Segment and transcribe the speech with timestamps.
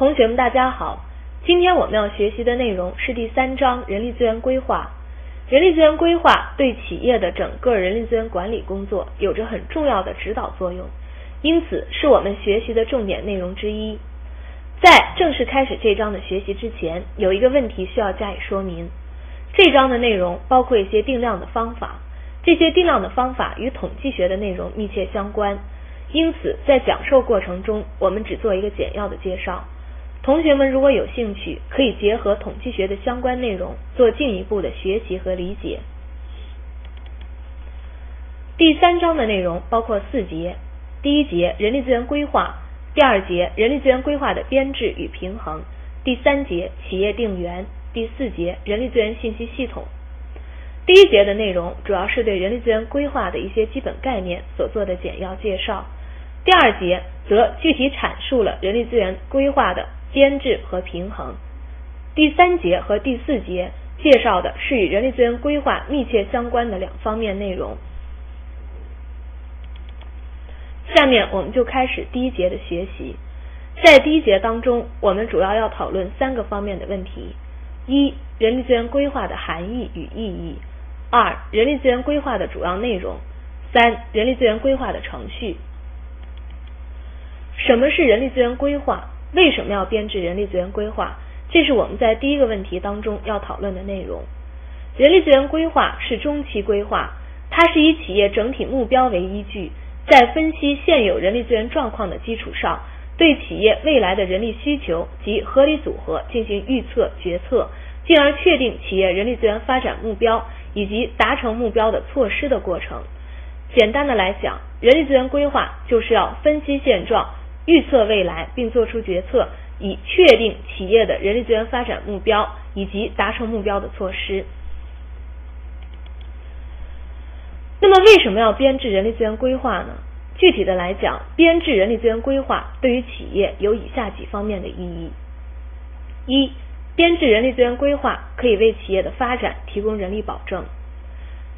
[0.00, 1.04] 同学们，大家好。
[1.44, 4.92] 今天我们要学习的内容是第三章人力资源规划。
[5.50, 10.86] 人力资源规划对企业的整个人力资源管理工作有着很重要的指导作用，
[11.42, 13.98] 因此是我们学习的重点内容之一。
[14.80, 18.88] 在正式开始这章的学习之前，有一个问题需要加以说明。
[19.52, 21.96] 这章的内容包括一些定量的方法，
[22.42, 25.58] 这些定量的方法与统计学的内容密切相关，
[26.10, 29.62] 因此在讲授过程中，我们只做一个简要的介绍。
[30.22, 35.80] 同学们如果有兴趣，可以结合统计学的相关内容做进一步的学习和理解。
[38.58, 40.56] 第三章的内容包括四节：
[41.02, 42.56] 第一节人力资源规划，
[42.94, 45.62] 第二节人力资源规划的编制与平衡，
[46.04, 47.64] 第三节企业定员，
[47.94, 49.84] 第四节人力资源信息系统。
[50.84, 55.86] 第一节的内容主要是对人力资源规划的一些基本概念所做的简要介绍，
[56.44, 59.88] 第二节则具体阐述了人力资源规划的。
[60.12, 61.34] 编制和平衡。
[62.14, 63.70] 第三节和第四节
[64.02, 67.76] 介绍的是与人力资源规划密切相关的两方面内容。
[70.94, 73.14] 下面我们就开始第一节的学习。
[73.82, 77.34] 在第一节当中，我们主要要讨论三个方面的问题：
[77.86, 80.56] 一、人力资源规划的含义与意义；
[81.10, 83.14] 二、人力资源规划的主要内容；
[83.72, 85.56] 三、人力资源规划的程序。
[87.56, 89.08] 什么是人力资源规划？
[89.32, 91.18] 为什么要编制人力资源规划？
[91.50, 94.22] 这是我们在第一个问题当中要讨论的内容。
[94.96, 97.10] 人力资源规划是中期规划，
[97.50, 99.70] 它是以企业整体目标为依据，
[100.06, 102.80] 在分析现有人力资源状况的基础上，
[103.16, 107.68] 对企业未来的人力需求及合理组合进行预测决策，
[108.06, 113.02] 进而确定企业人力资源发展目标以及达成目标的措施的过程。
[113.74, 117.28] 简单的来讲，人力资源规划就是要分析现状。
[117.66, 124.44] 预测未来，并做出决策，以确定企业的人力资源发展目标以及达成目标的措施。
[127.80, 129.94] 那么，为什么要编制人力资源规划呢？
[130.36, 135.10] 具体的来讲，编制人力资源规划对于企业有以下几方面的意义：
[136.26, 136.52] 一、
[136.96, 140.64] 编制人力资源规划可以为企业的发展提供人力保证。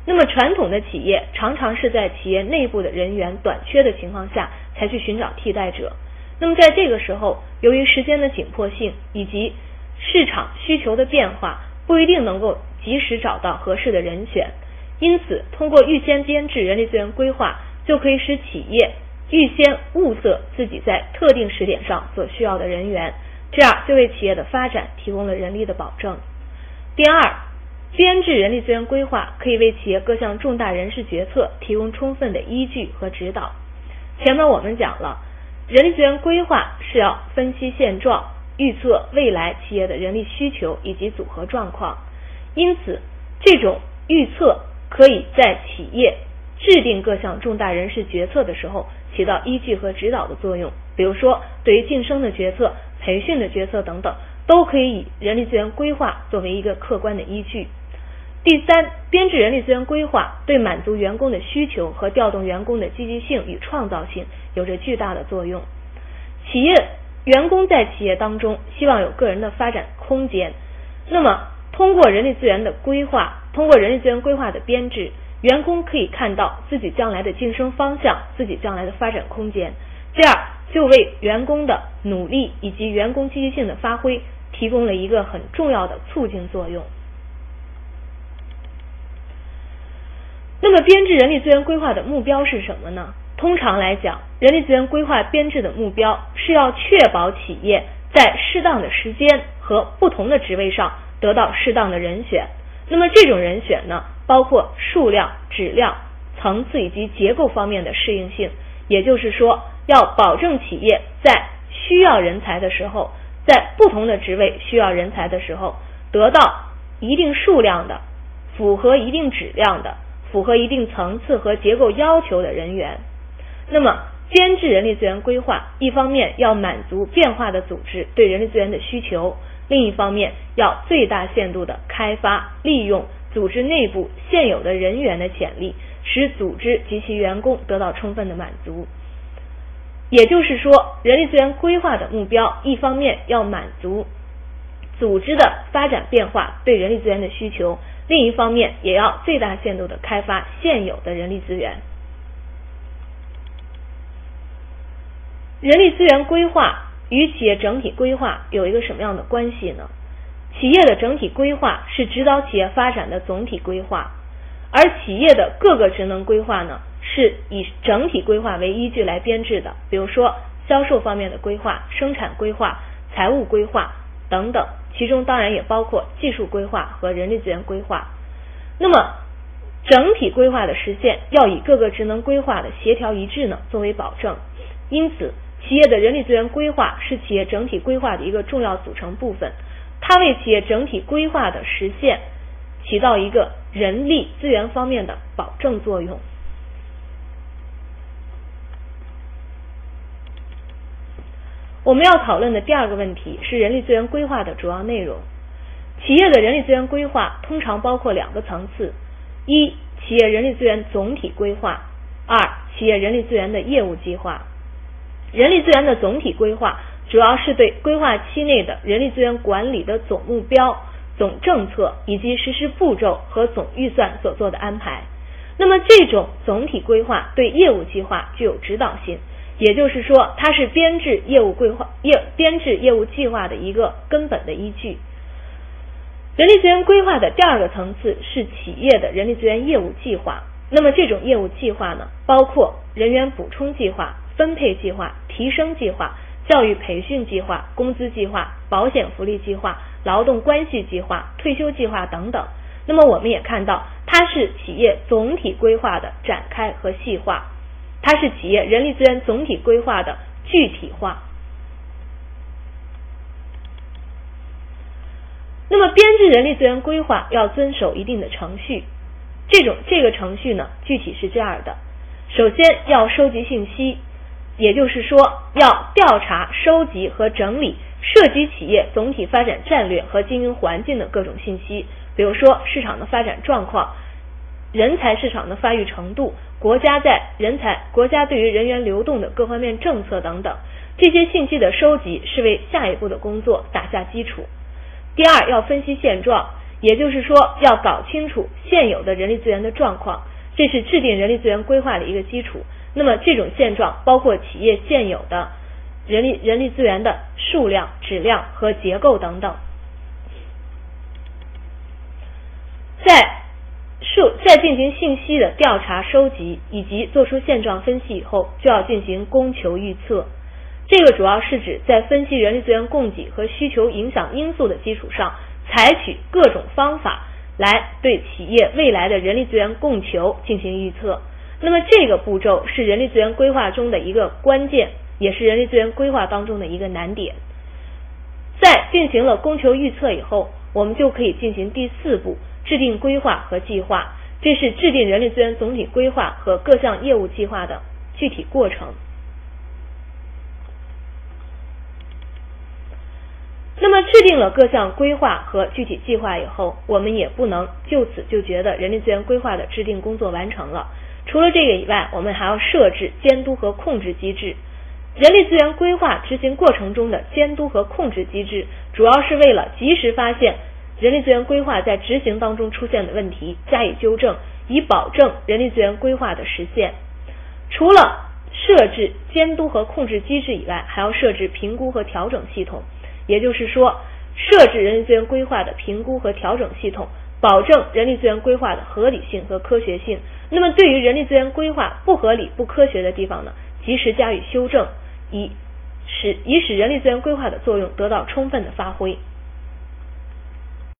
[0.04, 4.50] 那么，传统的企业常常是在企业内部的人员短缺的情况下。
[4.74, 5.92] 才去寻找替代者。
[6.40, 9.52] 那么在这个时候，由于时间的紧迫性以及
[10.00, 14.50] 市场需求的变化，不一定能够及时找到合适的人选。
[14.98, 18.92] 因此，通过预先编制人力资源规划，就可以使企业
[19.30, 23.12] 预先物色自己在特定时点上所需要的人员，
[23.52, 26.16] 这样就为企业的发展提供了人力的保证。
[26.96, 27.20] 第二，
[27.94, 33.52] 编制人力资源规划可以为企业各项重大人事决策提供充分的依据和指导。
[34.24, 35.18] 前面我们讲了，
[35.68, 38.24] 人力资源规划是要分析现状，
[38.56, 41.98] 预测未来企业的人力需求以及组合状况。
[42.54, 42.98] 因此，
[43.40, 43.78] 这种
[44.08, 46.16] 预测可以在企业
[46.58, 50.70] 制定各项重大人事决策的时候起到依据和指导的作用。
[50.96, 54.14] 比如说，对于晋升的决策、培训的决策等等，
[54.46, 57.66] 都可以以人力资源规划作为一个客观的依据。
[58.44, 65.62] 第三，编制人力资源规划对满足员工的需求和调动员工的积极性与创造性有着巨大的作用。
[66.50, 66.74] 企业
[67.24, 70.54] 员工在企业当中希望有个人的发展空间，
[71.08, 79.72] 那么通过人力资源的规划，通过人力资源规划的编制，员工可以看到自己将来的晋升方向，自己将来的发展空间，
[80.14, 80.34] 这样
[80.72, 84.20] 就为员工的努力以及员工积极性的发挥
[84.50, 86.82] 提供了一个很重要的促进作用。
[90.64, 93.12] 那么，编制人力资源规划的目标是什么呢？
[93.36, 97.82] 通常来讲，人力资源规划编制的目标是要确保企业
[98.14, 102.46] 在适当的时间和不同的职位上得到适当的人选。
[102.88, 105.96] 那么，这种人选呢，包括数量、质量、
[106.40, 108.48] 层次以及结构方面的适应性。
[108.86, 113.10] 也就是说，要保证企业在需要人才的时候，
[113.46, 115.74] 在不同的职位需要人才的时候，
[116.12, 116.54] 得到
[117.00, 118.00] 一定数量的、
[118.56, 119.96] 符合一定质量的。
[120.32, 122.98] 符合一定层次和结构要求的人员，
[123.70, 123.98] 那么
[124.30, 129.36] 编制人力资源规划，一方面要满足变化的组织对人力资源的需求，
[129.68, 138.86] 另一方面要最大限度的开发利用组织内部现有的人员的潜力，使组织及其员工得到充分的满足。
[140.08, 144.06] 也就是说，人力资源规划的目标，一方面要满足
[144.98, 147.78] 组织的发展变化对人力资源的需求。
[148.08, 151.76] 另一方面，也要最大限度的开发现有的人力资源。
[155.60, 159.88] 人力资源规划与企业整体规划有一个什么样的关系呢？
[160.58, 164.10] 企业的整体规划是指导企业发展的总体规划，
[164.70, 169.74] 而企业的各个职能规划呢，是以整体规划为依据来编制的。
[169.88, 170.34] 比如说
[170.68, 172.80] 销售方面的规划、生产规划、
[173.14, 173.92] 财务规划
[174.32, 178.06] 等等，其中当然也包括技术规划和人力资源规划。
[178.78, 179.12] 那么
[179.84, 184.34] 整体规划的实现要以各个职能规划的协调一致呢作为保证，
[184.88, 185.34] 因此
[185.68, 189.52] 企业的人力资源规划是企业整体规划的一个重要组成部分，
[190.00, 192.20] 它为企业整体规划的实现
[192.84, 196.18] 起到一个人力资源方面的保证作用。
[201.84, 205.16] 我们要讨论的第二个问题是人力资源规划的主要内容。
[206.04, 208.92] 企业的人力资源规划通常包括两个层次。
[209.46, 209.74] 一、
[210.06, 211.80] 企业人力资源总体规划；
[212.26, 212.38] 二、
[212.78, 214.42] 企业人力资源的业务计划。
[215.32, 220.76] 人力资源的总体规划主要是对规划期内的人力资源管理的总目标、
[221.18, 225.02] 总政策以及实施步骤和总预算所做的安排。
[225.58, 229.18] 那么，这种总体规划对业务计划具有指导性，
[229.58, 234.98] 也就是说，它是编制业务规划业编制业务计划的一个根本的依据。
[236.36, 240.42] 人力资源规划的第二个层次是企业的人力资源业务计划。
[240.70, 246.16] 那么这种业务计划呢，包括人员补充计划、分配计划、提升计划、
[246.48, 252.46] 教育培训计划、工资计划、保险福利计划、劳动关系计划、退休计划等等。
[252.86, 257.51] 那么我们也看到，它是企业总体规划的展开和细化，
[258.02, 261.22] 它是企业人力资源总体规划的具体化。
[265.68, 268.84] 那么，编制人力资源规划要遵守一定的程序。
[269.48, 271.76] 这种这个程序呢，具体是这样的：
[272.28, 273.96] 首先要收集信息，
[274.58, 275.18] 也就是说，
[275.54, 283.94] 要调查、收集和整理涉及企业总体发展战略和经营环境的各种信息，比如说市场的发展状况、
[284.72, 290.56] 人才市场的发育程度、国家在人才、国家对于人员流动的各方面政策等等。
[290.98, 294.44] 这些信息的收集是为下一步的工作打下基础。
[295.14, 300.22] 第二，要分析现状，也就是说，要搞清楚现有的人力资源的状况，
[300.56, 302.60] 这是制定人力资源规划的一个基础。
[302.94, 305.48] 那么，这种现状包括企业现有的
[306.06, 309.54] 人力人力资源的数量、质量和结构等等。
[313.04, 313.41] 在
[314.14, 320.26] 数在进行信息的调查收集以及做出现状分析以后，就要进行供求预测。
[320.88, 325.32] 这个主要是指在分析人力资源供给和需求影响因素的基础上，
[325.70, 327.26] 采取各种方法
[327.56, 331.22] 来对企业未来的人力资源供求进行预测。
[331.62, 337.34] 那么这个步骤是人力资源规划中的一个关键，也是人力资源规划当中的一个难点。
[338.60, 347.82] 在进行了供求预测以后，我们就可以进行第四步制定规划和计划，这是制定人力资源总体规划和各项业务计划的
[348.16, 348.88] 具体过程。
[353.80, 360.86] 那么制定了各项规划和具体计划以后，我们也不能就此就觉得人力资源规划的制定工作完成了。
[361.26, 364.54] 除了这个以外，我们还要设置监督和控制机制。
[365.16, 370.54] 人力资源规划执行过程中的监督和控制机制，主要是为了及时发现
[371.02, 374.36] 人力资源规划在执行当中出现的问题，加以纠正，
[374.68, 376.94] 以保证人力资源规划的实现。
[377.70, 378.20] 除了
[378.52, 382.84] 设置监督和控制机制以外，还要设置评估和调整系统。
[383.26, 383.96] 也就是说，
[384.36, 387.08] 设置人力资源规划的评估和调整系统，
[387.40, 390.20] 保证人力资源规划的合理性和科学性。
[390.50, 393.50] 那么，对于人力资源规划不合理、不科学的地方呢，
[393.84, 394.86] 及时加以修正，
[395.32, 395.50] 以
[396.06, 399.18] 使以使人力资源规划的作用得到充分的发挥。